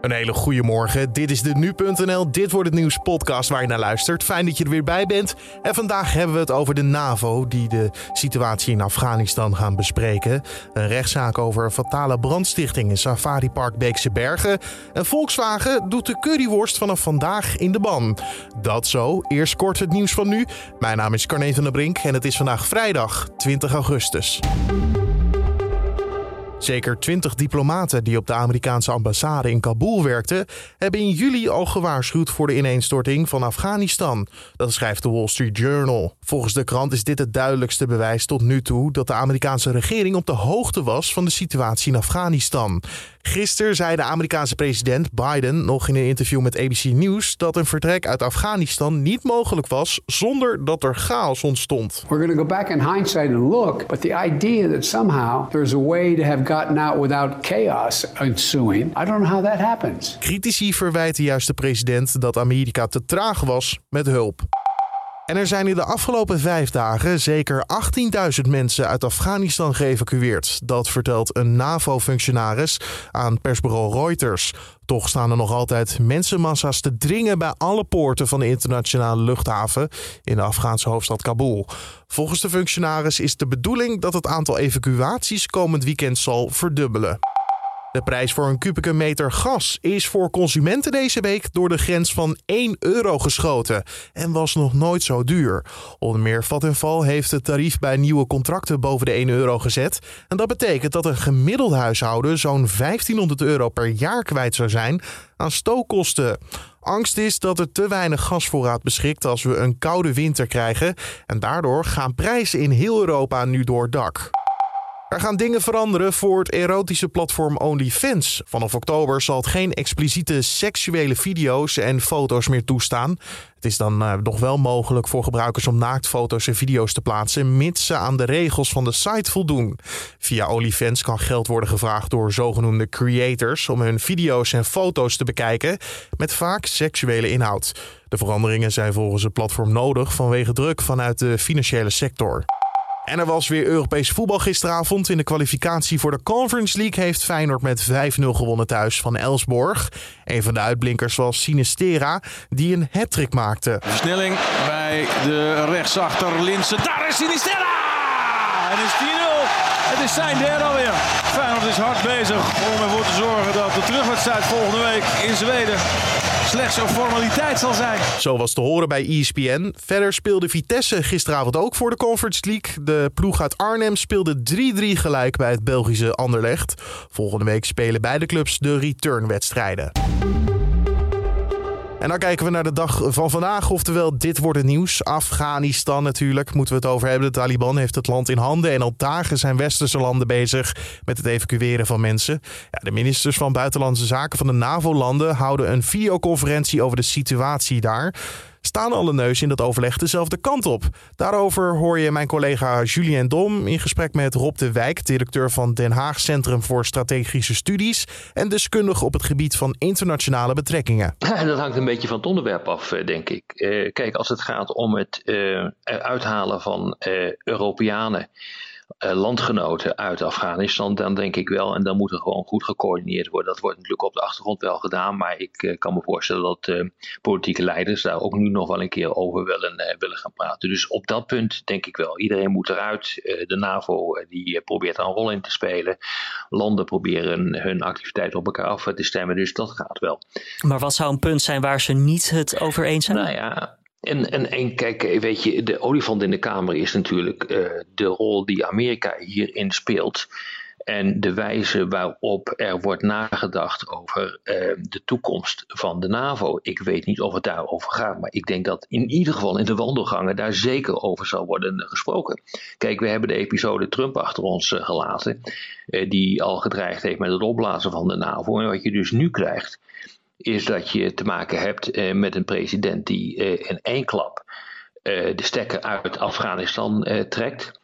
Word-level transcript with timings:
Een 0.00 0.12
hele 0.12 0.32
goede 0.32 0.62
morgen. 0.62 1.12
Dit 1.12 1.30
is 1.30 1.42
de 1.42 1.54
nu.nl. 1.54 2.30
Dit 2.30 2.50
wordt 2.50 2.68
het 2.68 2.78
nieuws 2.78 2.98
podcast 3.02 3.48
waar 3.48 3.60
je 3.60 3.66
naar 3.66 3.78
luistert. 3.78 4.24
Fijn 4.24 4.46
dat 4.46 4.58
je 4.58 4.64
er 4.64 4.70
weer 4.70 4.84
bij 4.84 5.06
bent. 5.06 5.34
En 5.62 5.74
vandaag 5.74 6.12
hebben 6.12 6.34
we 6.34 6.40
het 6.40 6.50
over 6.50 6.74
de 6.74 6.82
NAVO 6.82 7.46
die 7.48 7.68
de 7.68 7.90
situatie 8.12 8.72
in 8.72 8.80
Afghanistan 8.80 9.56
gaan 9.56 9.76
bespreken. 9.76 10.42
Een 10.72 10.88
rechtszaak 10.88 11.38
over 11.38 11.70
fatale 11.70 12.18
brandstichting 12.18 12.90
in 12.90 12.98
Safari 12.98 13.50
Park 13.50 13.76
Beekse 13.76 14.10
Bergen. 14.10 14.58
En 14.92 15.06
Volkswagen 15.06 15.88
doet 15.88 16.06
de 16.06 16.18
curryworst 16.18 16.78
vanaf 16.78 17.00
vandaag 17.00 17.56
in 17.56 17.72
de 17.72 17.80
ban. 17.80 18.18
Dat 18.60 18.86
zo. 18.86 19.20
Eerst 19.20 19.56
kort 19.56 19.78
het 19.78 19.92
nieuws 19.92 20.12
van 20.12 20.28
nu. 20.28 20.46
Mijn 20.78 20.96
naam 20.96 21.14
is 21.14 21.26
Carne 21.26 21.54
van 21.54 21.62
der 21.62 21.72
Brink 21.72 21.98
en 21.98 22.14
het 22.14 22.24
is 22.24 22.36
vandaag 22.36 22.66
vrijdag 22.66 23.28
20 23.36 23.72
augustus. 23.72 24.40
Zeker 26.58 26.98
20 26.98 27.34
diplomaten 27.34 28.04
die 28.04 28.16
op 28.16 28.26
de 28.26 28.32
Amerikaanse 28.32 28.90
ambassade 28.90 29.50
in 29.50 29.60
Kabul 29.60 30.02
werkten, 30.02 30.46
hebben 30.78 31.00
in 31.00 31.10
juli 31.10 31.48
al 31.48 31.66
gewaarschuwd 31.66 32.30
voor 32.30 32.46
de 32.46 32.56
ineenstorting 32.56 33.28
van 33.28 33.42
Afghanistan. 33.42 34.26
Dat 34.56 34.72
schrijft 34.72 35.02
de 35.02 35.08
Wall 35.08 35.26
Street 35.26 35.58
Journal. 35.58 36.16
Volgens 36.20 36.52
de 36.52 36.64
krant 36.64 36.92
is 36.92 37.04
dit 37.04 37.18
het 37.18 37.32
duidelijkste 37.32 37.86
bewijs 37.86 38.26
tot 38.26 38.40
nu 38.40 38.62
toe 38.62 38.92
dat 38.92 39.06
de 39.06 39.12
Amerikaanse 39.12 39.70
regering 39.70 40.16
op 40.16 40.26
de 40.26 40.32
hoogte 40.32 40.82
was 40.82 41.12
van 41.12 41.24
de 41.24 41.30
situatie 41.30 41.92
in 41.92 41.98
Afghanistan. 41.98 42.82
Gisteren 43.28 43.76
zei 43.76 43.96
de 43.96 44.02
Amerikaanse 44.02 44.54
president 44.54 45.08
Biden 45.12 45.64
nog 45.64 45.88
in 45.88 45.96
een 45.96 46.06
interview 46.06 46.40
met 46.40 46.58
ABC 46.58 46.84
News 46.84 47.36
dat 47.36 47.56
een 47.56 47.64
vertrek 47.64 48.06
uit 48.06 48.22
Afghanistan 48.22 49.02
niet 49.02 49.24
mogelijk 49.24 49.66
was 49.66 50.00
zonder 50.06 50.64
dat 50.64 50.82
er 50.82 50.94
chaos 50.94 51.44
ontstond. 51.44 52.04
We're 52.08 52.24
going 52.24 52.30
to 52.30 52.36
go 52.38 52.46
back 52.46 52.68
in 52.68 52.80
hindsight 52.94 53.28
and 53.28 53.50
look, 53.50 53.86
but 53.86 54.00
the 54.00 54.24
idea 54.26 54.68
that 54.68 54.84
somehow 54.84 55.50
there's 55.50 55.74
a 55.74 55.80
way 55.80 56.14
to 56.14 56.22
have 56.22 56.44
gotten 56.44 56.78
out 56.78 56.98
without 57.00 57.34
chaos 57.40 58.12
ensuing, 58.14 58.84
I 58.96 59.04
don't 59.04 59.18
know 59.18 59.30
how 59.30 59.44
that 59.44 59.58
happens. 59.58 60.16
Critici 60.20 60.74
verwijten 60.74 61.24
juist 61.24 61.46
de 61.46 61.54
president 61.54 62.20
dat 62.20 62.36
Amerika 62.36 62.86
te 62.86 63.04
traag 63.04 63.40
was 63.40 63.78
met 63.88 64.06
hulp. 64.06 64.40
En 65.28 65.36
er 65.36 65.46
zijn 65.46 65.66
in 65.66 65.74
de 65.74 65.84
afgelopen 65.84 66.40
vijf 66.40 66.70
dagen 66.70 67.20
zeker 67.20 67.64
18.000 68.42 68.48
mensen 68.48 68.88
uit 68.88 69.04
Afghanistan 69.04 69.74
geëvacueerd. 69.74 70.60
Dat 70.64 70.88
vertelt 70.88 71.36
een 71.36 71.56
NAVO-functionaris 71.56 72.80
aan 73.10 73.40
persbureau 73.40 73.92
Reuters. 73.94 74.52
Toch 74.84 75.08
staan 75.08 75.30
er 75.30 75.36
nog 75.36 75.52
altijd 75.52 75.98
mensenmassa's 75.98 76.80
te 76.80 76.96
dringen 76.96 77.38
bij 77.38 77.54
alle 77.56 77.84
poorten 77.84 78.28
van 78.28 78.40
de 78.40 78.48
internationale 78.48 79.22
luchthaven 79.22 79.88
in 80.22 80.36
de 80.36 80.42
Afghaanse 80.42 80.88
hoofdstad 80.88 81.22
Kabul. 81.22 81.66
Volgens 82.06 82.40
de 82.40 82.50
functionaris 82.50 83.20
is 83.20 83.36
de 83.36 83.46
bedoeling 83.46 84.00
dat 84.00 84.12
het 84.12 84.26
aantal 84.26 84.58
evacuaties 84.58 85.46
komend 85.46 85.84
weekend 85.84 86.18
zal 86.18 86.48
verdubbelen. 86.50 87.18
De 87.98 88.04
prijs 88.04 88.32
voor 88.32 88.48
een 88.48 88.58
kubieke 88.58 88.92
meter 88.92 89.32
gas 89.32 89.78
is 89.80 90.06
voor 90.06 90.30
consumenten 90.30 90.92
deze 90.92 91.20
week 91.20 91.52
door 91.52 91.68
de 91.68 91.78
grens 91.78 92.12
van 92.12 92.36
1 92.46 92.76
euro 92.78 93.18
geschoten 93.18 93.82
en 94.12 94.32
was 94.32 94.54
nog 94.54 94.72
nooit 94.72 95.02
zo 95.02 95.24
duur. 95.24 95.64
Onder 95.98 96.20
meer 96.20 96.44
Vattenfall 96.44 97.06
heeft 97.06 97.30
het 97.30 97.44
tarief 97.44 97.78
bij 97.78 97.96
nieuwe 97.96 98.26
contracten 98.26 98.80
boven 98.80 99.06
de 99.06 99.12
1 99.12 99.28
euro 99.28 99.58
gezet. 99.58 99.98
En 100.28 100.36
dat 100.36 100.46
betekent 100.46 100.92
dat 100.92 101.06
een 101.06 101.16
gemiddeld 101.16 101.72
huishouden 101.72 102.38
zo'n 102.38 102.68
1500 102.78 103.40
euro 103.40 103.68
per 103.68 103.86
jaar 103.86 104.22
kwijt 104.22 104.54
zou 104.54 104.68
zijn 104.68 105.00
aan 105.36 105.50
stookkosten. 105.50 106.38
Angst 106.80 107.18
is 107.18 107.38
dat 107.38 107.58
er 107.58 107.72
te 107.72 107.88
weinig 107.88 108.22
gasvoorraad 108.22 108.82
beschikt 108.82 109.24
als 109.24 109.42
we 109.42 109.56
een 109.56 109.78
koude 109.78 110.14
winter 110.14 110.46
krijgen. 110.46 110.94
En 111.26 111.38
daardoor 111.38 111.84
gaan 111.84 112.14
prijzen 112.14 112.60
in 112.60 112.70
heel 112.70 113.00
Europa 113.00 113.44
nu 113.44 113.64
door 113.64 113.82
het 113.82 113.92
dak. 113.92 114.30
Er 115.08 115.20
gaan 115.20 115.36
dingen 115.36 115.60
veranderen 115.60 116.12
voor 116.12 116.38
het 116.38 116.50
erotische 116.50 117.08
platform 117.08 117.56
OnlyFans. 117.56 118.42
Vanaf 118.44 118.74
oktober 118.74 119.22
zal 119.22 119.36
het 119.36 119.46
geen 119.46 119.72
expliciete 119.72 120.42
seksuele 120.42 121.16
video's 121.16 121.76
en 121.76 122.00
foto's 122.00 122.48
meer 122.48 122.64
toestaan. 122.64 123.16
Het 123.54 123.64
is 123.64 123.76
dan 123.76 124.02
uh, 124.02 124.14
nog 124.22 124.40
wel 124.40 124.58
mogelijk 124.58 125.08
voor 125.08 125.24
gebruikers 125.24 125.66
om 125.66 125.78
naaktfoto's 125.78 126.46
en 126.46 126.54
video's 126.54 126.92
te 126.92 127.00
plaatsen, 127.00 127.56
mits 127.56 127.86
ze 127.86 127.94
aan 127.94 128.16
de 128.16 128.24
regels 128.24 128.68
van 128.68 128.84
de 128.84 128.92
site 128.92 129.30
voldoen. 129.30 129.78
Via 130.18 130.48
OnlyFans 130.48 131.02
kan 131.02 131.18
geld 131.18 131.46
worden 131.46 131.68
gevraagd 131.68 132.10
door 132.10 132.32
zogenoemde 132.32 132.88
creators 132.88 133.68
om 133.68 133.80
hun 133.80 134.00
video's 134.00 134.52
en 134.52 134.64
foto's 134.64 135.16
te 135.16 135.24
bekijken 135.24 135.78
met 136.16 136.32
vaak 136.32 136.66
seksuele 136.66 137.30
inhoud. 137.30 137.80
De 138.08 138.16
veranderingen 138.16 138.72
zijn 138.72 138.92
volgens 138.92 139.22
het 139.22 139.32
platform 139.32 139.72
nodig 139.72 140.14
vanwege 140.14 140.52
druk 140.52 140.82
vanuit 140.82 141.18
de 141.18 141.38
financiële 141.38 141.90
sector. 141.90 142.44
En 143.08 143.18
er 143.18 143.26
was 143.26 143.48
weer 143.48 143.66
Europees 143.66 144.10
voetbal 144.10 144.38
gisteravond. 144.38 145.08
In 145.08 145.16
de 145.16 145.22
kwalificatie 145.22 146.00
voor 146.00 146.10
de 146.10 146.22
Conference 146.22 146.78
League 146.78 147.04
heeft 147.04 147.24
Feyenoord 147.24 147.62
met 147.62 147.82
5-0 147.82 147.86
gewonnen 148.18 148.66
thuis 148.66 149.00
van 149.00 149.16
Elsborg. 149.16 149.88
Een 150.24 150.42
van 150.42 150.54
de 150.54 150.60
uitblinkers 150.60 151.16
was 151.16 151.42
Sinistera, 151.42 152.22
die 152.48 152.76
een 152.76 152.88
hat 152.92 153.32
maakte. 153.32 153.80
Versnelling 153.84 154.34
bij 154.66 155.06
de 155.24 155.64
rechtsachter 155.64 156.42
Linsen. 156.42 156.76
Daar 156.76 157.08
is 157.08 157.16
Sinistera! 157.16 157.66
En 158.70 158.84
is 158.84 158.92
10-0. 158.92 159.04
Het 159.90 160.04
is 160.04 160.14
zijn 160.14 160.38
derde 160.38 160.64
alweer. 160.64 160.92
Feyenoord 161.24 161.64
is 161.64 161.76
hard 161.76 162.02
bezig 162.02 162.42
om 162.72 162.82
ervoor 162.82 163.04
te 163.04 163.14
zorgen 163.14 163.52
dat 163.52 163.74
de 163.74 163.82
terugwedstrijd 163.84 164.44
volgende 164.44 164.78
week 164.78 165.04
in 165.28 165.36
Zweden 165.36 165.78
slechts 166.48 166.76
een 166.76 166.88
formaliteit 166.88 167.58
zal 167.58 167.74
zijn. 167.74 168.00
Zo 168.20 168.36
was 168.36 168.52
te 168.52 168.60
horen 168.60 168.88
bij 168.88 169.06
ESPN. 169.08 169.74
Verder 169.84 170.12
speelde 170.12 170.48
Vitesse 170.48 171.02
gisteravond 171.02 171.56
ook 171.56 171.74
voor 171.74 171.90
de 171.90 171.96
Conference 171.96 172.40
League. 172.44 172.84
De 172.84 173.10
ploeg 173.14 173.40
uit 173.40 173.56
Arnhem 173.56 173.96
speelde 173.96 174.42
3-3 174.54 174.98
gelijk 174.98 175.36
bij 175.36 175.50
het 175.50 175.64
Belgische 175.64 176.12
Anderlecht. 176.12 176.74
Volgende 177.10 177.44
week 177.44 177.64
spelen 177.64 178.00
beide 178.00 178.26
clubs 178.26 178.58
de 178.58 178.78
returnwedstrijden. 178.78 179.92
En 181.98 182.08
dan 182.08 182.18
kijken 182.18 182.44
we 182.44 182.50
naar 182.50 182.62
de 182.62 182.72
dag 182.72 183.00
van 183.04 183.30
vandaag, 183.30 183.70
oftewel 183.70 184.18
dit 184.18 184.38
wordt 184.38 184.58
het 184.58 184.66
nieuws. 184.66 185.04
Afghanistan 185.04 186.02
natuurlijk, 186.02 186.54
moeten 186.54 186.74
we 186.74 186.80
het 186.80 186.94
over 186.94 187.08
hebben. 187.08 187.32
De 187.32 187.38
Taliban 187.38 187.78
heeft 187.78 187.94
het 187.94 188.06
land 188.06 188.28
in 188.28 188.38
handen 188.38 188.72
en 188.72 188.82
al 188.82 188.94
dagen 188.96 189.38
zijn 189.38 189.56
westerse 189.56 189.98
landen 189.98 190.26
bezig 190.26 190.76
met 191.04 191.16
het 191.16 191.26
evacueren 191.26 191.86
van 191.86 192.00
mensen. 192.00 192.40
Ja, 192.70 192.78
de 192.82 192.90
ministers 192.90 193.36
van 193.36 193.52
Buitenlandse 193.52 194.06
Zaken 194.06 194.38
van 194.38 194.46
de 194.46 194.52
NAVO-landen 194.52 195.34
houden 195.34 195.72
een 195.72 195.82
videoconferentie 195.82 196.82
over 196.82 196.96
de 196.96 197.02
situatie 197.02 197.80
daar 197.80 198.14
staan 198.60 198.92
alle 198.92 199.12
neus 199.12 199.42
in 199.42 199.48
dat 199.48 199.60
overleg 199.60 199.96
dezelfde 199.96 200.36
kant 200.36 200.66
op. 200.66 200.82
Daarover 201.16 201.76
hoor 201.76 201.98
je 201.98 202.10
mijn 202.10 202.26
collega 202.26 202.82
Julien 202.82 203.28
Dom 203.28 203.66
in 203.66 203.78
gesprek 203.78 204.14
met 204.14 204.34
Rob 204.34 204.56
de 204.56 204.72
Wijk, 204.72 205.06
directeur 205.06 205.50
van 205.50 205.74
Den 205.74 205.92
Haag 205.92 206.20
Centrum 206.20 206.62
voor 206.62 206.84
Strategische 206.84 207.54
Studies 207.54 208.04
en 208.32 208.48
deskundige 208.48 209.04
op 209.04 209.12
het 209.12 209.22
gebied 209.22 209.56
van 209.56 209.74
internationale 209.78 210.54
betrekkingen. 210.54 211.14
dat 211.46 211.58
hangt 211.58 211.76
een 211.76 211.84
beetje 211.84 212.08
van 212.08 212.16
het 212.16 212.26
onderwerp 212.26 212.68
af, 212.68 212.92
eh, 212.92 213.06
denk 213.06 213.28
ik. 213.28 213.52
Eh, 213.54 213.92
kijk, 213.92 214.14
als 214.14 214.28
het 214.28 214.40
gaat 214.40 214.74
om 214.74 214.96
het 214.96 215.22
uh, 215.24 215.66
uithalen 215.84 216.60
van 216.60 216.96
Europeanen 217.44 218.28
landgenoten 218.98 219.96
uit 219.96 220.22
Afghanistan, 220.22 220.94
dan 220.94 221.14
denk 221.14 221.36
ik 221.36 221.48
wel. 221.48 221.74
En 221.74 221.82
dan 221.82 221.96
moet 221.96 222.12
er 222.12 222.18
gewoon 222.18 222.44
goed 222.44 222.64
gecoördineerd 222.64 223.28
worden. 223.28 223.52
Dat 223.52 223.60
wordt 223.60 223.76
natuurlijk 223.76 224.04
op 224.04 224.14
de 224.14 224.20
achtergrond 224.20 224.62
wel 224.62 224.78
gedaan. 224.78 225.16
Maar 225.16 225.38
ik 225.38 225.62
uh, 225.62 225.78
kan 225.78 225.94
me 225.94 226.02
voorstellen 226.02 226.42
dat 226.42 226.68
uh, 226.68 226.88
politieke 227.20 227.62
leiders 227.62 228.02
daar 228.02 228.20
ook 228.20 228.34
nu 228.34 228.48
nog 228.48 228.68
wel 228.68 228.82
een 228.82 228.88
keer 228.88 229.14
over 229.14 229.44
willen, 229.44 229.96
willen 229.98 230.16
gaan 230.16 230.32
praten. 230.32 230.68
Dus 230.68 230.86
op 230.86 231.06
dat 231.06 231.26
punt 231.26 231.66
denk 231.66 231.86
ik 231.86 231.96
wel. 231.96 232.18
Iedereen 232.18 232.50
moet 232.50 232.68
eruit. 232.68 233.14
de 233.46 233.56
NAVO 233.56 234.12
die 234.28 234.60
probeert 234.60 234.98
een 234.98 235.04
rol 235.04 235.30
in 235.30 235.40
te 235.40 235.50
spelen. 235.50 235.96
Landen 236.48 236.84
proberen 236.84 237.62
hun 237.62 237.82
activiteit 237.82 238.34
op 238.34 238.46
elkaar 238.46 238.66
af 238.66 238.84
te 238.94 239.02
stemmen. 239.02 239.36
Dus 239.36 239.52
dat 239.52 239.70
gaat 239.70 239.98
wel. 239.98 240.20
Maar 240.62 240.78
wat 240.78 240.94
zou 240.94 241.12
een 241.12 241.18
punt 241.18 241.42
zijn 241.42 241.60
waar 241.60 241.80
ze 241.80 241.92
niet 241.92 242.30
het 242.30 242.60
over 242.60 242.84
eens 242.84 243.04
zijn? 243.04 243.18
Nou 243.18 243.30
ja, 243.30 243.78
en, 244.00 244.30
en, 244.30 244.50
en 244.50 244.74
kijk, 244.74 245.02
weet 245.20 245.42
je, 245.42 245.62
de 245.62 245.80
olifant 245.80 246.22
in 246.22 246.30
de 246.30 246.38
kamer 246.38 246.74
is 246.76 246.92
natuurlijk 246.92 247.50
uh, 247.50 247.70
de 247.94 248.04
rol 248.04 248.44
die 248.44 248.66
Amerika 248.66 249.14
hierin 249.18 249.70
speelt. 249.70 250.26
En 250.84 251.20
de 251.20 251.34
wijze 251.34 251.88
waarop 251.88 252.52
er 252.56 252.80
wordt 252.80 253.02
nagedacht 253.02 253.88
over 253.88 254.40
uh, 254.44 254.54
de 254.88 255.02
toekomst 255.04 255.64
van 255.66 256.00
de 256.00 256.08
NAVO. 256.08 256.58
Ik 256.62 256.78
weet 256.78 257.06
niet 257.06 257.20
of 257.20 257.34
het 257.34 257.42
daarover 257.42 257.92
gaat, 257.92 258.20
maar 258.20 258.32
ik 258.32 258.46
denk 258.46 258.64
dat 258.64 258.86
in 258.88 259.10
ieder 259.10 259.34
geval 259.34 259.58
in 259.58 259.64
de 259.64 259.74
wandelgangen 259.74 260.36
daar 260.36 260.52
zeker 260.52 261.02
over 261.02 261.26
zal 261.26 261.46
worden 261.46 261.84
gesproken. 261.88 262.40
Kijk, 262.78 263.00
we 263.00 263.08
hebben 263.08 263.28
de 263.28 263.34
episode 263.34 263.88
Trump 263.88 264.16
achter 264.16 264.42
ons 264.42 264.68
gelaten, 264.68 265.40
die 266.08 266.42
al 266.42 266.56
gedreigd 266.56 267.02
heeft 267.02 267.18
met 267.18 267.30
het 267.30 267.42
opblazen 267.42 267.90
van 267.90 268.08
de 268.08 268.16
NAVO. 268.16 268.60
En 268.60 268.66
wat 268.66 268.82
je 268.82 268.90
dus 268.90 269.10
nu 269.10 269.30
krijgt, 269.30 269.78
is 270.38 270.64
dat 270.64 270.90
je 270.90 271.14
te 271.14 271.24
maken 271.24 271.58
hebt 271.58 271.96
uh, 271.96 272.12
met 272.12 272.34
een 272.34 272.44
president 272.44 273.06
die 273.06 273.36
uh, 273.36 273.70
in 273.70 273.78
één 273.82 274.04
klap 274.04 274.44
uh, 275.02 275.36
de 275.36 275.42
stekker 275.42 275.80
uit 275.80 276.18
Afghanistan 276.18 277.26
trekt. 277.28 277.80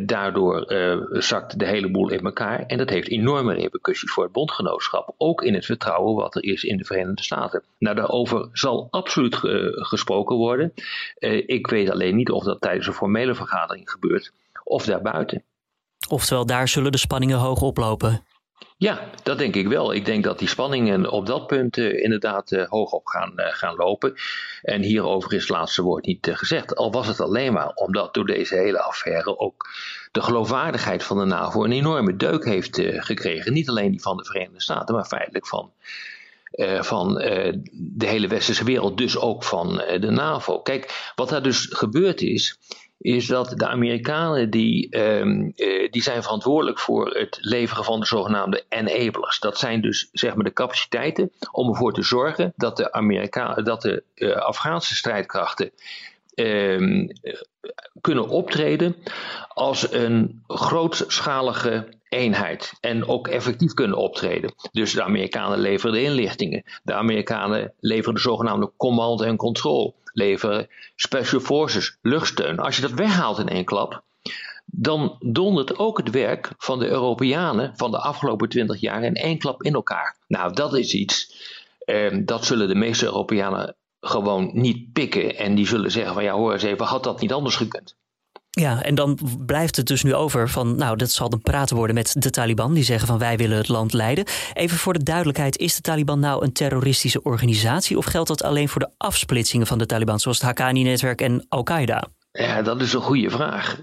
daardoor 0.00 0.64
zakt 1.10 1.58
de 1.58 1.66
hele 1.66 1.90
boel 1.90 2.10
in 2.10 2.24
elkaar. 2.24 2.66
En 2.66 2.78
dat 2.78 2.90
heeft 2.90 3.08
enorme 3.08 3.54
repercussies 3.54 4.12
voor 4.12 4.22
het 4.22 4.32
bondgenootschap. 4.32 5.14
Ook 5.16 5.42
in 5.42 5.54
het 5.54 5.64
vertrouwen 5.64 6.14
wat 6.14 6.34
er 6.34 6.42
is 6.42 6.64
in 6.64 6.76
de 6.76 6.84
Verenigde 6.84 7.22
Staten. 7.22 7.62
Nou, 7.78 7.96
daarover 7.96 8.48
zal 8.52 8.88
absoluut 8.90 9.36
gesproken 9.72 10.36
worden. 10.36 10.72
ik 11.46 11.66
weet 11.66 11.90
alleen 11.90 12.16
niet 12.16 12.30
of 12.30 12.44
dat 12.44 12.60
tijdens 12.60 12.86
een 12.86 12.92
formele 12.92 13.34
vergadering 13.34 13.90
gebeurt 13.90 14.32
of 14.64 14.84
daarbuiten. 14.84 15.42
Oftewel, 16.08 16.46
daar 16.46 16.68
zullen 16.68 16.92
de 16.92 16.98
spanningen 16.98 17.38
hoog 17.38 17.60
oplopen. 17.60 18.24
Ja, 18.78 19.10
dat 19.22 19.38
denk 19.38 19.54
ik 19.54 19.68
wel. 19.68 19.92
Ik 19.92 20.04
denk 20.04 20.24
dat 20.24 20.38
die 20.38 20.48
spanningen 20.48 21.10
op 21.10 21.26
dat 21.26 21.46
punt 21.46 21.76
uh, 21.76 22.02
inderdaad 22.02 22.50
uh, 22.52 22.68
hoog 22.68 22.92
op 22.92 23.06
gaan, 23.06 23.32
uh, 23.36 23.46
gaan 23.48 23.74
lopen. 23.74 24.14
En 24.62 24.82
hierover 24.82 25.32
is 25.32 25.40
het 25.40 25.48
laatste 25.48 25.82
woord 25.82 26.06
niet 26.06 26.28
gezegd. 26.32 26.74
Al 26.74 26.92
was 26.92 27.06
het 27.06 27.20
alleen 27.20 27.52
maar 27.52 27.68
omdat 27.68 28.14
door 28.14 28.26
deze 28.26 28.54
hele 28.54 28.80
affaire 28.82 29.38
ook 29.38 29.68
de 30.12 30.22
geloofwaardigheid 30.22 31.04
van 31.04 31.18
de 31.18 31.24
NAVO 31.24 31.64
een 31.64 31.72
enorme 31.72 32.16
deuk 32.16 32.44
heeft 32.44 32.80
gekregen. 32.82 33.52
Niet 33.52 33.68
alleen 33.68 33.90
die 33.90 34.02
van 34.02 34.16
de 34.16 34.24
Verenigde 34.24 34.62
Staten, 34.62 34.94
maar 34.94 35.04
feitelijk 35.04 35.46
van, 35.46 35.72
van 36.80 37.14
de 37.72 38.06
hele 38.06 38.28
westerse 38.28 38.64
wereld. 38.64 38.98
Dus 38.98 39.18
ook 39.18 39.44
van 39.44 39.76
de 39.76 40.10
NAVO. 40.10 40.60
Kijk, 40.60 41.12
wat 41.14 41.28
daar 41.28 41.42
dus 41.42 41.66
gebeurd 41.70 42.20
is 42.20 42.58
is 42.98 43.26
dat 43.26 43.52
de 43.56 43.66
Amerikanen 43.66 44.50
die, 44.50 44.98
um, 45.00 45.52
die 45.90 46.02
zijn 46.02 46.22
verantwoordelijk 46.22 46.78
voor 46.78 47.14
het 47.14 47.38
leveren 47.40 47.84
van 47.84 48.00
de 48.00 48.06
zogenaamde 48.06 48.64
enablers. 48.68 49.40
Dat 49.40 49.58
zijn 49.58 49.80
dus 49.80 50.08
zeg 50.12 50.34
maar 50.34 50.44
de 50.44 50.52
capaciteiten 50.52 51.30
om 51.52 51.68
ervoor 51.68 51.92
te 51.92 52.02
zorgen 52.02 52.52
dat 52.56 52.76
de, 52.76 52.92
Amerika 52.92 53.54
dat 53.54 53.82
de 53.82 54.02
uh, 54.14 54.36
Afghaanse 54.36 54.94
strijdkrachten 54.94 55.70
um, 56.34 57.08
kunnen 58.00 58.28
optreden 58.28 58.96
als 59.48 59.92
een 59.92 60.42
grootschalige 60.46 61.88
eenheid 62.08 62.72
en 62.80 63.06
ook 63.08 63.28
effectief 63.28 63.74
kunnen 63.74 63.96
optreden. 63.96 64.54
Dus 64.72 64.92
de 64.92 65.02
Amerikanen 65.02 65.58
leveren 65.58 65.94
de 65.94 66.02
inlichtingen, 66.02 66.62
de 66.82 66.94
Amerikanen 66.94 67.72
leveren 67.80 68.14
de 68.14 68.20
zogenaamde 68.20 68.72
command 68.76 69.20
en 69.20 69.36
control 69.36 69.94
leveren 70.12 70.68
special 70.96 71.40
forces, 71.40 71.98
luchtsteun. 72.02 72.58
Als 72.58 72.76
je 72.76 72.82
dat 72.82 72.90
weghaalt 72.90 73.38
in 73.38 73.48
één 73.48 73.64
klap, 73.64 74.02
dan 74.64 75.16
dondert 75.20 75.78
ook 75.78 75.96
het 75.96 76.10
werk 76.10 76.50
van 76.58 76.78
de 76.78 76.88
Europeanen 76.88 77.72
van 77.76 77.90
de 77.90 77.98
afgelopen 77.98 78.48
twintig 78.48 78.80
jaar 78.80 79.02
in 79.02 79.14
één 79.14 79.38
klap 79.38 79.62
in 79.62 79.74
elkaar. 79.74 80.16
Nou, 80.28 80.52
dat 80.52 80.76
is 80.76 80.94
iets, 80.94 81.34
eh, 81.78 82.18
dat 82.24 82.44
zullen 82.44 82.68
de 82.68 82.74
meeste 82.74 83.04
Europeanen 83.04 83.76
gewoon 84.00 84.50
niet 84.52 84.92
pikken. 84.92 85.36
En 85.36 85.54
die 85.54 85.66
zullen 85.66 85.90
zeggen 85.90 86.14
van 86.14 86.24
ja, 86.24 86.32
hoor 86.32 86.52
eens 86.52 86.62
even, 86.62 86.86
had 86.86 87.04
dat 87.04 87.20
niet 87.20 87.32
anders 87.32 87.56
gekund? 87.56 87.96
Ja, 88.60 88.82
en 88.82 88.94
dan 88.94 89.18
blijft 89.46 89.76
het 89.76 89.86
dus 89.86 90.02
nu 90.02 90.14
over 90.14 90.48
van, 90.48 90.76
nou, 90.76 90.96
dat 90.96 91.10
zal 91.10 91.28
dan 91.28 91.40
praten 91.40 91.76
worden 91.76 91.94
met 91.94 92.14
de 92.18 92.30
Taliban. 92.30 92.74
Die 92.74 92.84
zeggen 92.84 93.06
van 93.06 93.18
wij 93.18 93.36
willen 93.36 93.56
het 93.56 93.68
land 93.68 93.92
leiden. 93.92 94.24
Even 94.52 94.78
voor 94.78 94.92
de 94.92 95.02
duidelijkheid, 95.02 95.58
is 95.58 95.74
de 95.74 95.80
Taliban 95.80 96.20
nou 96.20 96.44
een 96.44 96.52
terroristische 96.52 97.22
organisatie? 97.22 97.96
Of 97.96 98.04
geldt 98.04 98.28
dat 98.28 98.42
alleen 98.42 98.68
voor 98.68 98.80
de 98.80 98.90
afsplitsingen 98.96 99.66
van 99.66 99.78
de 99.78 99.86
Taliban, 99.86 100.20
zoals 100.20 100.36
het 100.36 100.46
Haqqani-netwerk 100.46 101.20
en 101.20 101.46
Al-Qaeda? 101.48 102.08
Ja, 102.32 102.62
dat 102.62 102.80
is 102.80 102.92
een 102.92 103.00
goede 103.00 103.30
vraag. 103.30 103.80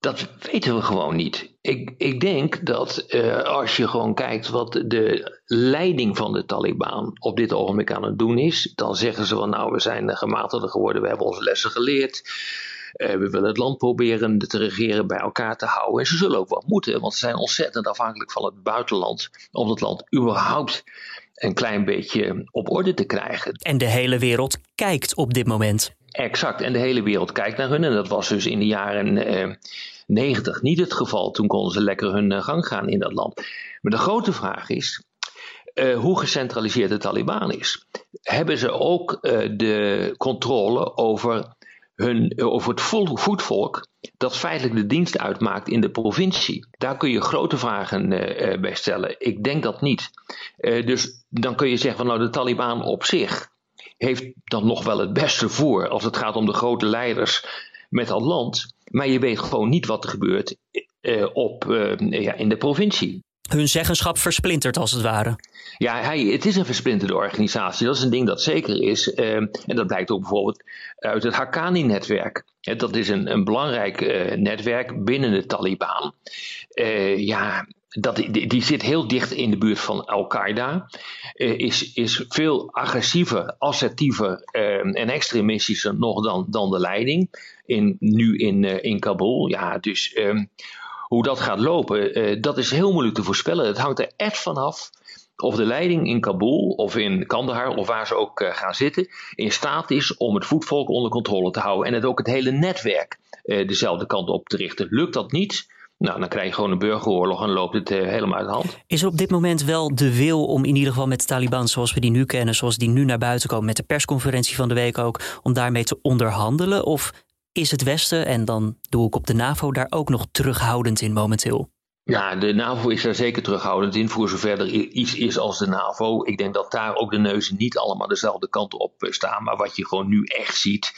Dat 0.00 0.28
weten 0.52 0.74
we 0.74 0.82
gewoon 0.82 1.16
niet. 1.16 1.54
Ik, 1.60 1.94
ik 1.96 2.20
denk 2.20 2.66
dat 2.66 3.04
uh, 3.08 3.42
als 3.42 3.76
je 3.76 3.88
gewoon 3.88 4.14
kijkt 4.14 4.48
wat 4.48 4.72
de 4.86 5.38
leiding 5.44 6.16
van 6.16 6.32
de 6.32 6.44
Taliban 6.44 7.16
op 7.18 7.36
dit 7.36 7.52
ogenblik 7.52 7.92
aan 7.92 8.04
het 8.04 8.18
doen 8.18 8.38
is, 8.38 8.72
dan 8.74 8.96
zeggen 8.96 9.26
ze 9.26 9.34
van 9.34 9.50
nou, 9.50 9.72
we 9.72 9.80
zijn 9.80 10.16
gematigder 10.16 10.68
geworden, 10.68 11.02
we 11.02 11.08
hebben 11.08 11.26
onze 11.26 11.42
lessen 11.42 11.70
geleerd. 11.70 12.22
Uh, 13.00 13.08
we 13.08 13.30
willen 13.30 13.48
het 13.48 13.56
land 13.56 13.78
proberen 13.78 14.38
te 14.38 14.58
regeren, 14.58 15.06
bij 15.06 15.18
elkaar 15.18 15.56
te 15.56 15.66
houden. 15.66 16.00
En 16.00 16.06
ze 16.06 16.16
zullen 16.16 16.38
ook 16.38 16.48
wel 16.48 16.64
moeten, 16.66 17.00
want 17.00 17.12
ze 17.12 17.18
zijn 17.18 17.36
ontzettend 17.36 17.86
afhankelijk 17.86 18.32
van 18.32 18.44
het 18.44 18.62
buitenland 18.62 19.30
om 19.52 19.70
het 19.70 19.80
land 19.80 20.14
überhaupt 20.14 20.84
een 21.34 21.54
klein 21.54 21.84
beetje 21.84 22.48
op 22.50 22.70
orde 22.70 22.94
te 22.94 23.04
krijgen. 23.04 23.52
En 23.52 23.78
de 23.78 23.88
hele 23.88 24.18
wereld 24.18 24.58
kijkt 24.74 25.14
op 25.14 25.34
dit 25.34 25.46
moment. 25.46 25.94
Exact, 26.10 26.60
en 26.60 26.72
de 26.72 26.78
hele 26.78 27.02
wereld 27.02 27.32
kijkt 27.32 27.56
naar 27.56 27.68
hun. 27.68 27.84
En 27.84 27.92
dat 27.92 28.08
was 28.08 28.28
dus 28.28 28.46
in 28.46 28.58
de 28.58 28.66
jaren 28.66 29.34
uh, 29.34 29.54
90 30.06 30.62
niet 30.62 30.78
het 30.78 30.92
geval. 30.92 31.30
Toen 31.30 31.46
konden 31.46 31.72
ze 31.72 31.80
lekker 31.80 32.12
hun 32.12 32.30
uh, 32.30 32.42
gang 32.42 32.66
gaan 32.66 32.88
in 32.88 32.98
dat 32.98 33.12
land. 33.12 33.34
Maar 33.80 33.92
de 33.92 33.98
grote 33.98 34.32
vraag 34.32 34.68
is, 34.68 35.02
uh, 35.74 35.98
hoe 35.98 36.18
gecentraliseerd 36.18 36.90
de 36.90 36.98
Taliban 36.98 37.52
is. 37.52 37.86
Hebben 38.22 38.58
ze 38.58 38.70
ook 38.70 39.18
de 39.56 40.14
controle 40.16 40.96
over 40.96 41.58
hun, 42.00 42.40
over 42.42 42.70
het 42.70 42.80
voetvolk 43.20 43.86
dat 44.16 44.36
feitelijk 44.36 44.76
de 44.76 44.86
dienst 44.86 45.18
uitmaakt 45.18 45.68
in 45.68 45.80
de 45.80 45.90
provincie. 45.90 46.66
Daar 46.78 46.96
kun 46.96 47.10
je 47.10 47.20
grote 47.20 47.56
vragen 47.56 48.12
uh, 48.12 48.60
bij 48.60 48.74
stellen. 48.74 49.14
Ik 49.18 49.44
denk 49.44 49.62
dat 49.62 49.80
niet. 49.80 50.10
Dus 50.60 51.24
dan 51.28 51.54
kun 51.54 51.68
je 51.68 51.76
zeggen 51.76 51.96
van 51.96 52.06
nou 52.06 52.18
de 52.18 52.30
Taliban 52.30 52.84
op 52.84 53.04
zich 53.04 53.48
heeft 53.96 54.24
dan 54.44 54.66
nog 54.66 54.84
wel 54.84 54.98
het 54.98 55.12
beste 55.12 55.48
voor 55.48 55.88
als 55.88 56.04
het 56.04 56.16
gaat 56.16 56.36
om 56.36 56.46
de 56.46 56.54
grote 56.54 56.86
leiders 56.86 57.44
met 57.88 58.08
dat 58.08 58.22
land. 58.22 58.74
Maar 58.90 59.08
je 59.08 59.18
weet 59.18 59.38
gewoon 59.38 59.68
niet 59.68 59.86
wat 59.86 60.04
er 60.04 60.10
gebeurt 60.10 60.56
op, 61.32 61.64
ja, 61.98 62.34
in 62.34 62.48
de 62.48 62.56
provincie 62.56 63.22
hun 63.52 63.68
zeggenschap 63.68 64.18
versplintert 64.18 64.76
als 64.76 64.90
het 64.90 65.02
ware. 65.02 65.36
Ja, 65.78 66.00
hij, 66.00 66.20
het 66.20 66.46
is 66.46 66.56
een 66.56 66.64
versplinterde 66.64 67.14
organisatie. 67.14 67.86
Dat 67.86 67.96
is 67.96 68.02
een 68.02 68.10
ding 68.10 68.26
dat 68.26 68.42
zeker 68.42 68.82
is. 68.82 69.08
Uh, 69.08 69.34
en 69.34 69.50
dat 69.66 69.86
blijkt 69.86 70.10
ook 70.10 70.20
bijvoorbeeld 70.20 70.62
uit 70.98 71.22
het 71.22 71.34
Haqqani-netwerk. 71.34 72.44
Dat 72.60 72.96
is 72.96 73.08
een, 73.08 73.30
een 73.30 73.44
belangrijk 73.44 74.00
uh, 74.00 74.36
netwerk 74.36 75.04
binnen 75.04 75.30
de 75.30 75.46
Taliban. 75.46 76.14
Uh, 76.74 77.18
ja, 77.18 77.66
dat, 77.88 78.16
die, 78.16 78.46
die, 78.46 78.62
zit 78.62 78.82
heel 78.82 79.08
dicht 79.08 79.32
in 79.32 79.50
de 79.50 79.58
buurt 79.58 79.78
van 79.78 80.04
Al-Qaeda. 80.04 80.86
is, 81.34 81.92
is 81.92 82.24
veel 82.28 82.74
agressiever, 82.74 83.54
assertiever 83.58 84.42
ehm, 84.44 84.88
en 84.88 85.08
extremistischer 85.08 85.98
nog 85.98 86.24
dan, 86.24 86.46
dan 86.48 86.70
de 86.70 86.78
leiding. 86.78 87.28
In, 87.66 87.96
nu 87.98 88.36
in, 88.36 88.64
in 88.82 88.98
Kabul. 88.98 89.48
Ja, 89.48 89.78
dus 89.78 90.12
ehm, 90.12 90.44
hoe 91.10 91.22
dat 91.22 91.40
gaat 91.40 91.60
lopen, 91.60 92.18
uh, 92.18 92.40
dat 92.40 92.58
is 92.58 92.70
heel 92.70 92.92
moeilijk 92.92 93.14
te 93.14 93.22
voorspellen. 93.22 93.66
Het 93.66 93.78
hangt 93.78 93.98
er 93.98 94.12
echt 94.16 94.38
vanaf 94.38 94.90
of 95.36 95.54
de 95.56 95.64
leiding 95.64 96.08
in 96.08 96.20
Kabul 96.20 96.74
of 96.76 96.96
in 96.96 97.26
Kandahar 97.26 97.68
of 97.68 97.86
waar 97.86 98.06
ze 98.06 98.14
ook 98.14 98.40
uh, 98.40 98.54
gaan 98.54 98.74
zitten, 98.74 99.08
in 99.34 99.52
staat 99.52 99.90
is 99.90 100.16
om 100.16 100.34
het 100.34 100.44
voetvolk 100.44 100.88
onder 100.88 101.10
controle 101.10 101.50
te 101.50 101.60
houden 101.60 101.86
en 101.86 101.94
het 101.94 102.04
ook 102.04 102.18
het 102.18 102.26
hele 102.26 102.50
netwerk 102.50 103.18
uh, 103.44 103.66
dezelfde 103.68 104.06
kant 104.06 104.28
op 104.28 104.48
te 104.48 104.56
richten. 104.56 104.86
Lukt 104.90 105.14
dat 105.14 105.32
niet? 105.32 105.66
Nou, 105.98 106.20
dan 106.20 106.28
krijg 106.28 106.46
je 106.46 106.54
gewoon 106.54 106.70
een 106.70 106.78
burgeroorlog 106.78 107.42
en 107.42 107.50
loopt 107.50 107.74
het 107.74 107.88
helemaal 107.88 108.38
uit 108.38 108.46
de 108.46 108.52
hand. 108.52 108.78
Is 108.86 109.02
er 109.02 109.08
op 109.08 109.18
dit 109.18 109.30
moment 109.30 109.64
wel 109.64 109.94
de 109.94 110.16
wil 110.16 110.44
om 110.46 110.64
in 110.64 110.76
ieder 110.76 110.92
geval 110.92 111.06
met 111.06 111.20
de 111.20 111.26
Taliban 111.26 111.68
zoals 111.68 111.94
we 111.94 112.00
die 112.00 112.10
nu 112.10 112.24
kennen, 112.24 112.54
zoals 112.54 112.76
die 112.76 112.88
nu 112.88 113.04
naar 113.04 113.18
buiten 113.18 113.48
komen, 113.48 113.64
met 113.64 113.76
de 113.76 113.82
persconferentie 113.82 114.56
van 114.56 114.68
de 114.68 114.74
week 114.74 114.98
ook, 114.98 115.20
om 115.42 115.52
daarmee 115.52 115.84
te 115.84 115.98
onderhandelen? 116.02 116.84
Of 116.84 117.12
is 117.52 117.70
het 117.70 117.82
Westen, 117.82 118.26
en 118.26 118.44
dan 118.44 118.76
doe 118.88 119.06
ik 119.06 119.14
op 119.14 119.26
de 119.26 119.34
NAVO, 119.34 119.72
daar 119.72 119.86
ook 119.90 120.08
nog 120.08 120.26
terughoudend 120.32 121.00
in 121.00 121.12
momenteel? 121.12 121.70
Ja, 122.02 122.36
de 122.36 122.52
NAVO 122.52 122.88
is 122.88 123.02
daar 123.02 123.14
zeker 123.14 123.42
terughoudend 123.42 123.94
in, 123.94 124.08
voor 124.08 124.28
zover 124.28 124.60
er 124.60 124.68
iets 124.68 125.14
is 125.14 125.38
als 125.38 125.58
de 125.58 125.66
NAVO. 125.66 126.24
Ik 126.24 126.38
denk 126.38 126.54
dat 126.54 126.72
daar 126.72 126.94
ook 126.94 127.10
de 127.10 127.18
neuzen 127.18 127.56
niet 127.56 127.78
allemaal 127.78 128.08
dezelfde 128.08 128.48
kant 128.48 128.74
op 128.74 128.92
staan. 128.98 129.44
Maar 129.44 129.56
wat 129.56 129.76
je 129.76 129.86
gewoon 129.86 130.08
nu 130.08 130.24
echt 130.24 130.56
ziet, 130.56 130.92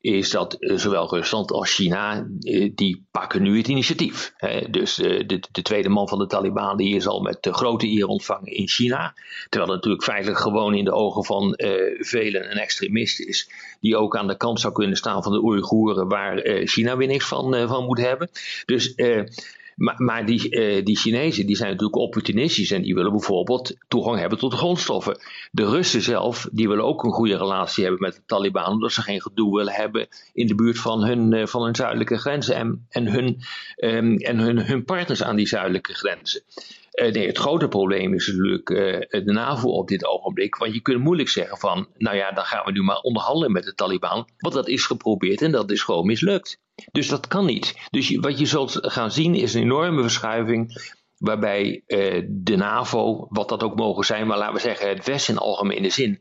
is 0.00 0.30
dat 0.30 0.54
eh, 0.54 0.76
zowel 0.76 1.08
Rusland 1.08 1.52
als 1.52 1.74
China, 1.74 2.26
eh, 2.40 2.70
die 2.74 3.06
pakken 3.10 3.42
nu 3.42 3.56
het 3.56 3.68
initiatief. 3.68 4.32
Dus 4.70 4.98
eh, 4.98 5.26
de, 5.26 5.42
de 5.52 5.62
tweede 5.62 5.88
man 5.88 6.08
van 6.08 6.18
de 6.18 6.26
Taliban, 6.26 6.76
die 6.76 6.94
is 6.94 7.06
al 7.06 7.20
met 7.20 7.48
grote 7.50 7.86
eer 7.86 8.06
ontvangen 8.06 8.52
in 8.52 8.68
China. 8.68 9.14
Terwijl 9.48 9.72
het 9.72 9.80
natuurlijk 9.80 10.04
feitelijk 10.04 10.38
gewoon 10.38 10.74
in 10.74 10.84
de 10.84 10.92
ogen 10.92 11.24
van 11.24 11.54
velen 11.98 12.50
een 12.50 12.58
extremist 12.58 13.20
is. 13.20 13.50
Die 13.80 13.96
ook 13.96 14.16
aan 14.16 14.28
de 14.28 14.36
kant 14.36 14.60
zou 14.60 14.72
kunnen 14.72 14.96
staan 14.96 15.22
van 15.22 15.32
de 15.32 15.42
Oeigoeren, 15.42 16.08
waar 16.08 16.40
China 16.64 16.96
weer 16.96 17.08
niks 17.08 17.26
van, 17.26 17.68
van 17.68 17.84
moet 17.84 17.98
hebben. 17.98 18.30
Dus 18.66 18.94
maar, 19.80 20.26
die, 20.26 20.50
uh, 20.50 20.84
die 20.84 20.96
Chinezen 20.96 21.46
die 21.46 21.56
zijn 21.56 21.70
natuurlijk 21.70 21.98
opportunistisch 21.98 22.70
en 22.70 22.82
die 22.82 22.94
willen 22.94 23.10
bijvoorbeeld 23.10 23.76
toegang 23.88 24.18
hebben 24.18 24.38
tot 24.38 24.54
grondstoffen. 24.54 25.20
De 25.50 25.64
Russen 25.64 26.02
zelf 26.02 26.48
die 26.52 26.68
willen 26.68 26.84
ook 26.84 27.04
een 27.04 27.12
goede 27.12 27.36
relatie 27.36 27.82
hebben 27.82 28.02
met 28.02 28.14
de 28.14 28.22
Taliban, 28.26 28.72
omdat 28.72 28.92
ze 28.92 29.02
geen 29.02 29.22
gedoe 29.22 29.56
willen 29.56 29.72
hebben 29.72 30.08
in 30.32 30.46
de 30.46 30.54
buurt 30.54 30.78
van 30.78 31.04
hun, 31.04 31.32
uh, 31.32 31.46
van 31.46 31.62
hun 31.62 31.76
zuidelijke 31.76 32.18
grenzen 32.18 32.54
en, 32.54 32.86
en, 32.88 33.06
hun, 33.06 33.40
um, 33.76 34.16
en 34.16 34.38
hun, 34.38 34.58
hun 34.58 34.84
partners 34.84 35.22
aan 35.22 35.36
die 35.36 35.48
zuidelijke 35.48 35.94
grenzen. 35.94 36.42
Uh, 36.92 37.12
nee, 37.12 37.26
het 37.26 37.38
grote 37.38 37.68
probleem 37.68 38.14
is 38.14 38.26
natuurlijk 38.26 38.66
de 39.10 39.32
NAVO 39.32 39.68
op 39.68 39.88
dit 39.88 40.06
ogenblik. 40.06 40.56
Want 40.56 40.74
je 40.74 40.80
kunt 40.80 41.02
moeilijk 41.02 41.28
zeggen 41.28 41.58
van, 41.58 41.88
nou 41.98 42.16
ja, 42.16 42.32
dan 42.32 42.44
gaan 42.44 42.64
we 42.64 42.72
nu 42.72 42.82
maar 42.82 43.00
onderhandelen 43.00 43.52
met 43.52 43.64
de 43.64 43.74
Taliban. 43.74 44.28
Want 44.38 44.54
dat 44.54 44.68
is 44.68 44.86
geprobeerd 44.86 45.42
en 45.42 45.52
dat 45.52 45.70
is 45.70 45.82
gewoon 45.82 46.06
mislukt. 46.06 46.58
Dus 46.92 47.08
dat 47.08 47.26
kan 47.26 47.44
niet. 47.44 47.74
Dus 47.90 48.16
wat 48.16 48.38
je 48.38 48.46
zult 48.46 48.78
gaan 48.80 49.10
zien 49.10 49.34
is 49.34 49.54
een 49.54 49.62
enorme 49.62 50.02
verschuiving 50.02 50.92
waarbij 51.16 51.82
uh, 51.86 52.26
de 52.28 52.56
NAVO, 52.56 53.26
wat 53.28 53.48
dat 53.48 53.62
ook 53.62 53.76
mogen 53.76 54.04
zijn, 54.04 54.26
maar 54.26 54.38
laten 54.38 54.54
we 54.54 54.60
zeggen 54.60 54.88
het 54.88 55.06
Westen 55.06 55.34
in 55.34 55.40
algemene 55.40 55.90
zin, 55.90 56.20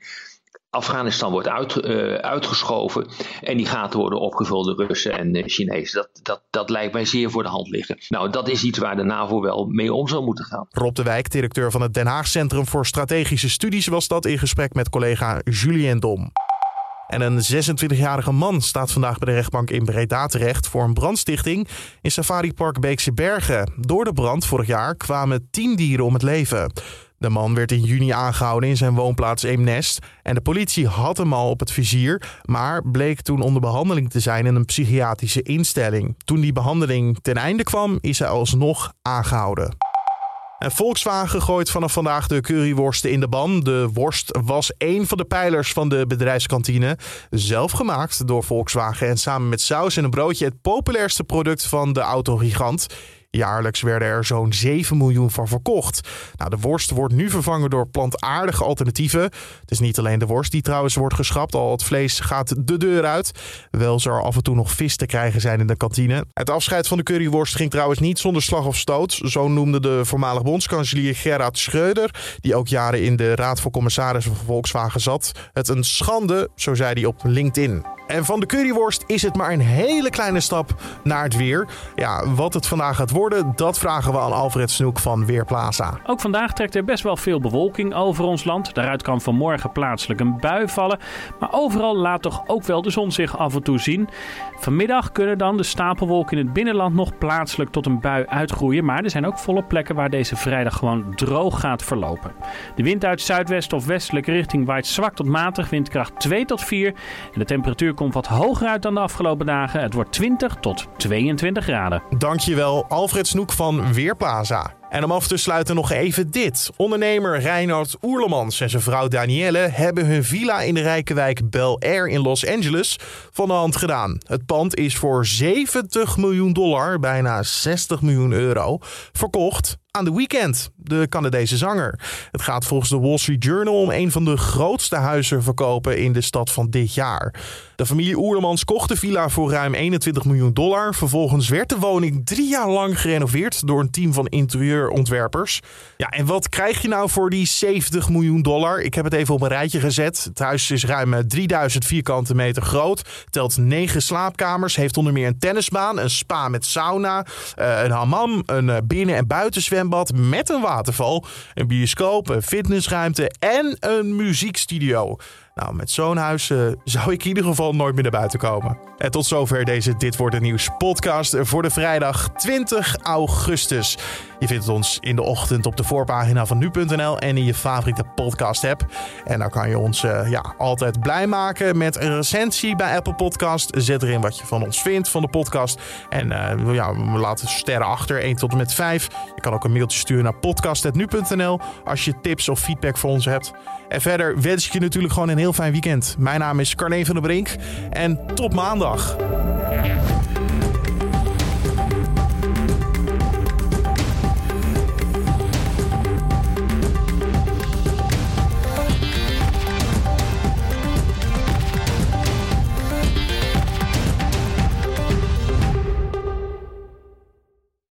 Afghanistan 0.70 1.32
wordt 1.32 1.48
uit, 1.48 1.76
uh, 1.76 2.14
uitgeschoven 2.14 3.08
en 3.42 3.58
die 3.58 3.66
gaten 3.66 4.00
worden 4.00 4.20
opgevuld 4.20 4.66
door 4.66 4.88
Russen 4.88 5.18
en 5.18 5.36
uh, 5.36 5.44
Chinezen. 5.46 6.02
Dat, 6.02 6.20
dat, 6.24 6.44
dat 6.50 6.70
lijkt 6.70 6.94
mij 6.94 7.06
zeer 7.06 7.30
voor 7.30 7.44
de 7.44 7.50
hand 7.50 7.68
liggen. 7.68 7.98
Nou, 8.10 8.30
dat 8.30 8.50
is 8.50 8.64
iets 8.64 8.78
waar 8.78 8.96
de 8.96 9.04
NAVO 9.04 9.42
wel 9.42 9.66
mee 9.66 9.94
om 9.94 10.08
zou 10.08 10.24
moeten 10.24 10.46
gaan. 10.46 10.68
Rob 10.70 10.96
de 10.96 11.04
Wijk, 11.04 11.32
directeur 11.32 11.72
van 11.72 11.82
het 11.82 11.94
Den 11.94 12.08
Haag 12.08 12.28
Centrum 12.28 12.68
voor 12.68 12.86
Strategische 12.86 13.50
Studies, 13.50 13.88
was 13.88 14.08
dat 14.08 14.26
in 14.26 14.40
gesprek 14.40 14.74
met 14.74 14.90
collega 14.90 15.42
Julien 15.44 16.00
Dom. 16.00 16.32
En 17.10 17.22
een 17.22 17.42
26-jarige 17.42 18.32
man 18.32 18.62
staat 18.62 18.92
vandaag 18.92 19.18
bij 19.18 19.28
de 19.28 19.40
rechtbank 19.40 19.70
in 19.70 19.86
Breda 19.86 20.26
terecht 20.26 20.68
voor 20.68 20.84
een 20.84 20.94
brandstichting 20.94 21.68
in 22.02 22.12
Safari 22.12 22.54
Park 22.54 22.80
Beekse 22.80 23.14
Bergen. 23.14 23.72
Door 23.76 24.04
de 24.04 24.14
brand 24.14 24.46
vorig 24.46 24.68
jaar 24.68 24.96
kwamen 24.96 25.48
tien 25.52 25.76
dieren 25.76 26.06
om 26.06 26.14
het 26.14 26.22
leven. 26.22 26.72
De 27.18 27.30
man 27.30 27.56
werd 27.56 27.72
in 27.72 27.82
juni 27.82 28.10
aangehouden 28.10 28.70
in 28.70 28.78
zijn 28.78 28.96
woonplaats 28.96 29.44
Eemnest. 29.44 30.00
En 30.24 30.36
de 30.36 30.42
politie 30.42 30.88
had 30.88 31.18
hem 31.18 31.34
al 31.34 31.50
op 31.50 31.60
het 31.60 31.72
vizier, 31.72 32.40
maar 32.44 32.84
bleek 32.84 33.22
toen 33.22 33.42
onder 33.42 33.62
behandeling 33.62 34.10
te 34.10 34.20
zijn 34.20 34.46
in 34.46 34.56
een 34.56 34.66
psychiatrische 34.66 35.42
instelling. 35.42 36.16
Toen 36.24 36.40
die 36.40 36.54
behandeling 36.54 37.20
ten 37.22 37.36
einde 37.36 37.64
kwam, 37.64 37.98
is 38.02 38.20
hij 38.20 38.28
alsnog 38.28 38.94
aangehouden. 39.02 39.89
En 40.60 40.72
Volkswagen 40.72 41.42
gooit 41.42 41.70
vanaf 41.70 41.94
vandaag 41.94 42.28
de 42.28 42.42
curryworsten 42.42 43.12
in 43.12 43.20
de 43.20 43.28
ban. 43.28 43.60
De 43.60 43.90
worst 43.94 44.40
was 44.44 44.72
één 44.78 45.08
van 45.08 45.18
de 45.18 45.26
pijlers 45.26 45.72
van 45.72 45.90
de 45.90 46.08
bedrijfskantine. 46.08 46.98
Zelf 47.30 47.72
gemaakt 47.72 48.28
door 48.28 48.44
Volkswagen 48.44 49.08
en 49.08 49.18
samen 49.18 49.50
met 49.50 49.62
saus 49.62 49.98
en 49.98 50.04
een 50.04 50.10
broodje 50.10 50.46
het 50.46 50.62
populairste 50.62 51.24
product 51.24 51.66
van 51.66 51.94
de 51.94 52.00
autogigant. 52.00 52.88
Jaarlijks 53.32 53.82
werden 53.82 54.08
er 54.08 54.26
zo'n 54.26 54.54
7 54.54 54.98
miljoen 54.98 55.32
van 55.32 55.48
verkocht. 55.48 56.08
Nou, 56.36 56.50
de 56.50 56.58
worst 56.58 56.92
wordt 56.92 57.14
nu 57.14 57.30
vervangen 57.30 57.70
door 57.70 57.88
plantaardige 57.88 58.64
alternatieven. 58.64 59.22
Het 59.22 59.72
is 59.72 59.80
niet 59.80 60.00
alleen 60.00 60.20
de 60.20 60.26
worst 60.26 60.52
die 60.52 60.62
trouwens 60.62 60.96
wordt 60.96 61.16
geschrapt, 61.16 61.56
al 61.56 61.72
het 61.72 61.84
vlees 61.84 62.20
gaat 62.20 62.68
de 62.68 62.78
deur 62.78 63.06
uit. 63.06 63.32
Wel 63.72 64.00
zou 64.00 64.16
er 64.16 64.24
af 64.24 64.36
en 64.36 64.44
toe 64.44 64.56
nog 64.56 64.72
vis 64.72 64.96
te 64.96 65.06
krijgen 65.06 65.42
zijn 65.42 65.60
in 65.60 65.68
de 65.68 65.78
kantine. 65.78 66.26
Het 66.34 66.50
afscheid 66.50 66.88
van 66.88 66.98
de 66.98 67.04
curryworst 67.04 67.56
ging 67.56 67.72
trouwens 67.72 68.00
niet 68.00 68.20
zonder 68.20 68.42
slag 68.42 68.66
of 68.66 68.78
stoot. 68.78 69.20
Zo 69.24 69.48
noemde 69.48 69.80
de 69.80 70.06
voormalig 70.06 70.44
bondskanselier 70.44 71.16
Gerard 71.16 71.58
Schreuder, 71.58 72.38
die 72.40 72.56
ook 72.56 72.68
jaren 72.68 73.04
in 73.04 73.16
de 73.16 73.36
Raad 73.36 73.62
voor 73.62 73.72
Commissarissen 73.72 74.36
van 74.36 74.46
Volkswagen 74.46 75.02
zat, 75.02 75.32
het 75.54 75.68
een 75.68 75.84
schande, 75.84 76.50
zo 76.56 76.76
zei 76.76 76.94
hij 76.94 77.06
op 77.06 77.20
LinkedIn. 77.24 77.99
En 78.10 78.26
van 78.26 78.40
de 78.40 78.46
curryworst 78.46 79.04
is 79.08 79.22
het 79.22 79.36
maar 79.36 79.52
een 79.52 79.60
hele 79.60 80.10
kleine 80.10 80.40
stap 80.40 80.76
naar 81.04 81.24
het 81.24 81.36
weer. 81.36 81.68
Ja, 81.96 82.34
wat 82.34 82.54
het 82.54 82.68
vandaag 82.68 82.96
gaat 82.96 83.12
worden, 83.12 83.52
dat 83.56 83.80
vragen 83.80 84.12
we 84.12 84.20
aan 84.20 84.32
Alfred 84.32 84.72
Snoek 84.72 85.00
van 85.00 85.26
Weerplaza. 85.26 86.00
Ook 86.06 86.20
vandaag 86.20 86.54
trekt 86.54 86.76
er 86.76 86.84
best 86.84 87.04
wel 87.04 87.18
veel 87.18 87.40
bewolking 87.40 87.94
over 87.94 88.24
ons 88.24 88.44
land. 88.44 88.74
Daaruit 88.74 89.02
kan 89.02 89.22
vanmorgen 89.22 89.72
plaatselijk 89.72 90.20
een 90.20 90.40
bui 90.40 90.68
vallen. 90.68 91.00
Maar 91.40 91.50
overal 91.52 91.96
laat 91.98 92.22
toch 92.22 92.44
ook 92.48 92.64
wel 92.64 92.82
de 92.82 92.90
zon 92.90 93.12
zich 93.12 93.38
af 93.38 93.56
en 93.56 93.64
toe 93.64 93.80
zien. 93.80 94.10
Vanmiddag 94.60 95.12
kunnen 95.12 95.38
dan 95.38 95.58
de 95.58 95.64
stapelwolken 95.64 96.38
in 96.38 96.46
het 96.46 96.54
binnenland 96.54 96.96
nog 96.96 97.18
plaatselijk 97.18 97.72
tot 97.72 97.86
een 97.86 98.00
bui 98.00 98.26
uitgroeien. 98.26 98.86
Maar 98.86 99.04
er 99.04 99.10
zijn 99.10 99.26
ook 99.26 99.38
volle 99.38 99.64
plekken 99.64 99.96
waar 99.96 100.10
deze 100.10 100.36
vrijdag 100.36 100.76
gewoon 100.76 101.16
droog 101.16 101.60
gaat 101.60 101.84
verlopen. 101.84 102.32
De 102.76 102.84
wind 102.84 103.06
uit 103.06 103.22
zuidwest 103.22 103.74
of 103.74 103.86
westelijke 103.86 104.32
richting 104.32 104.66
waait 104.66 104.88
zwak 104.88 105.16
tot 105.16 105.28
matig, 105.28 105.70
windkracht 105.70 106.20
2 106.20 106.46
tot 106.46 106.64
4. 106.64 106.88
En 107.34 107.40
de 107.40 107.46
temperatuur 107.46 107.98
komt 108.00 108.14
wat 108.14 108.28
hoger 108.28 108.68
uit 108.68 108.82
dan 108.82 108.94
de 108.94 109.00
afgelopen 109.00 109.46
dagen. 109.46 109.82
Het 109.82 109.94
wordt 109.94 110.12
20 110.12 110.56
tot 110.60 110.88
22 110.98 111.64
graden. 111.64 112.04
Dankjewel, 112.18 112.86
Alfred 112.88 113.28
Snoek 113.28 113.52
van 113.52 113.94
Weerplaza. 113.94 114.74
En 114.90 115.04
om 115.04 115.12
af 115.12 115.28
te 115.28 115.38
sluiten 115.38 115.76
nog 115.76 115.92
even 115.92 116.32
dit. 116.32 116.70
Ondernemer 116.76 117.40
Reinhard 117.40 117.98
Oerlemans 118.02 118.62
en 118.62 118.70
zijn 118.70 118.82
vrouw 118.82 119.08
Danielle 119.08 119.58
hebben 119.58 120.06
hun 120.06 120.24
villa 120.24 120.62
in 120.62 120.74
de 120.74 120.82
rijke 120.82 121.14
wijk 121.14 121.50
Bel 121.50 121.80
Air 121.80 122.08
in 122.08 122.22
Los 122.22 122.48
Angeles 122.48 123.00
van 123.32 123.48
de 123.48 123.54
hand 123.54 123.76
gedaan. 123.76 124.18
Het 124.28 124.46
pand 124.46 124.76
is 124.76 124.96
voor 124.96 125.26
70 125.26 126.18
miljoen 126.18 126.54
dollar, 126.54 127.00
bijna 127.00 127.44
60 127.44 128.02
miljoen 128.02 128.32
euro, 128.32 128.78
verkocht 129.12 129.78
aan 129.92 130.06
The 130.06 130.16
Weeknd, 130.16 130.72
de 130.76 131.08
Canadese 131.10 131.58
zanger. 131.58 132.00
Het 132.32 132.42
gaat 132.42 132.66
volgens 132.66 132.90
de 132.90 133.00
Wall 133.00 133.18
Street 133.18 133.44
Journal 133.44 133.82
om 133.82 133.92
een 133.92 134.12
van 134.12 134.26
de 134.26 134.38
grootste 134.38 134.96
huizen 134.96 135.44
verkopen 135.44 135.98
in 135.98 136.14
de 136.14 136.22
stad 136.22 136.52
van 136.52 136.70
dit 136.70 136.94
jaar. 136.94 137.34
De 137.76 137.86
familie 137.86 138.18
Oerlemans 138.18 138.66
kocht 138.66 138.90
de 138.90 138.96
villa 138.96 139.30
voor 139.30 139.52
ruim 139.52 139.74
21 139.74 140.26
miljoen 140.26 140.54
dollar. 140.54 140.96
Vervolgens 140.96 141.50
werd 141.50 141.70
de 141.70 141.78
woning 141.78 142.26
drie 142.26 142.50
jaar 142.50 142.70
lang 142.70 143.02
gerenoveerd 143.02 143.68
door 143.68 143.80
een 143.80 143.92
team 143.92 144.14
van 144.14 144.28
interieurontwerpers. 144.28 145.60
Ja, 145.98 146.08
en 146.10 146.26
wat 146.26 146.50
krijg 146.50 146.82
je 146.82 146.88
nou 146.88 147.10
voor 147.10 147.30
die 147.30 147.48
70 147.48 148.10
miljoen 148.10 148.42
dollar? 148.42 148.82
Ik 148.82 148.94
heb 148.94 149.04
het 149.04 149.14
even 149.14 149.34
op 149.34 149.42
een 149.42 149.48
rijtje 149.48 149.80
gezet. 149.80 150.24
Het 150.24 150.40
huis 150.40 150.72
is 150.72 150.86
ruim 150.86 151.28
3000 151.28 151.86
vierkante 151.86 152.36
meter 152.36 152.62
groot, 152.62 153.26
telt 153.30 153.58
9 153.58 154.02
slaapkamers, 154.02 154.76
heeft 154.76 154.98
onder 154.98 155.14
meer 155.14 155.28
een 155.28 155.40
tennisbaan, 155.40 156.00
een 156.00 156.10
spa 156.10 156.48
met 156.48 156.66
sauna, 156.66 157.26
eh, 157.56 157.84
een 157.84 157.92
hammam, 157.92 158.44
een 158.46 158.82
binnen- 158.88 159.16
en 159.16 159.28
buitenzwembad 159.88 160.30
met 160.30 160.50
een 160.50 160.62
waterval, 160.62 161.26
een 161.54 161.68
bioscoop, 161.68 162.30
een 162.30 162.44
fitnessruimte 162.44 163.32
en 163.40 163.78
een 163.80 164.16
muziekstudio. 164.16 165.16
Nou, 165.56 165.76
met 165.76 165.92
zo'n 165.92 166.18
huis 166.18 166.50
uh, 166.50 166.72
zou 166.84 167.12
ik 167.12 167.22
in 167.22 167.28
ieder 167.28 167.44
geval 167.44 167.76
nooit 167.76 167.94
meer 167.94 168.04
naar 168.04 168.12
buiten 168.12 168.40
komen. 168.40 168.78
En 168.98 169.12
tot 169.12 169.26
zover 169.26 169.66
deze 169.66 169.98
Dit 169.98 170.18
Wordt 170.18 170.34
Het 170.36 170.44
Nieuws 170.44 170.70
podcast 170.78 171.36
voor 171.40 171.62
de 171.62 171.70
vrijdag 171.70 172.30
20 172.30 172.96
augustus. 172.98 173.98
Je 174.40 174.48
vindt 174.48 174.68
ons 174.68 174.98
in 175.02 175.16
de 175.16 175.22
ochtend 175.22 175.66
op 175.66 175.78
de 175.78 175.84
voorpagina 175.84 176.46
van 176.46 176.58
nu.nl 176.58 177.20
en 177.20 177.38
in 177.38 177.46
je 177.46 177.54
favoriete 177.54 178.04
podcast 178.16 178.64
app. 178.64 178.86
En 179.26 179.40
dan 179.40 179.50
kan 179.50 179.70
je 179.70 179.78
ons 179.78 180.04
uh, 180.04 180.30
ja, 180.30 180.54
altijd 180.58 181.00
blij 181.00 181.28
maken 181.28 181.78
met 181.78 182.02
een 182.02 182.16
recensie 182.16 182.76
bij 182.76 182.96
Apple 182.96 183.16
Podcast. 183.16 183.70
Zet 183.78 184.04
erin 184.04 184.22
wat 184.22 184.38
je 184.38 184.46
van 184.46 184.64
ons 184.64 184.82
vindt 184.82 185.10
van 185.10 185.22
de 185.22 185.28
podcast. 185.28 185.82
En 186.10 186.28
uh, 186.28 186.74
ja, 186.74 186.94
laten 186.96 187.48
sterren 187.48 187.88
achter, 187.88 188.22
1 188.22 188.36
tot 188.36 188.52
en 188.52 188.58
met 188.58 188.74
5. 188.74 189.08
Je 189.36 189.42
kan 189.42 189.54
ook 189.54 189.64
een 189.64 189.72
mailtje 189.72 190.00
sturen 190.00 190.24
naar 190.24 190.36
podcast.nu.nl 190.36 191.60
als 191.86 192.06
je 192.06 192.14
tips 192.22 192.50
of 192.50 192.60
feedback 192.60 192.98
voor 192.98 193.10
ons 193.10 193.26
hebt. 193.26 193.52
En 193.90 194.02
verder 194.02 194.42
wens 194.42 194.66
ik 194.66 194.74
je 194.74 194.80
natuurlijk 194.80 195.14
gewoon 195.14 195.30
een 195.30 195.38
heel 195.40 195.54
fijn 195.54 195.72
weekend. 195.72 196.16
Mijn 196.18 196.40
naam 196.40 196.60
is 196.60 196.76
Carne 196.76 197.06
van 197.06 197.14
der 197.16 197.24
Brink 197.24 197.56
en 197.90 198.20
tot 198.34 198.54
maandag. 198.54 199.16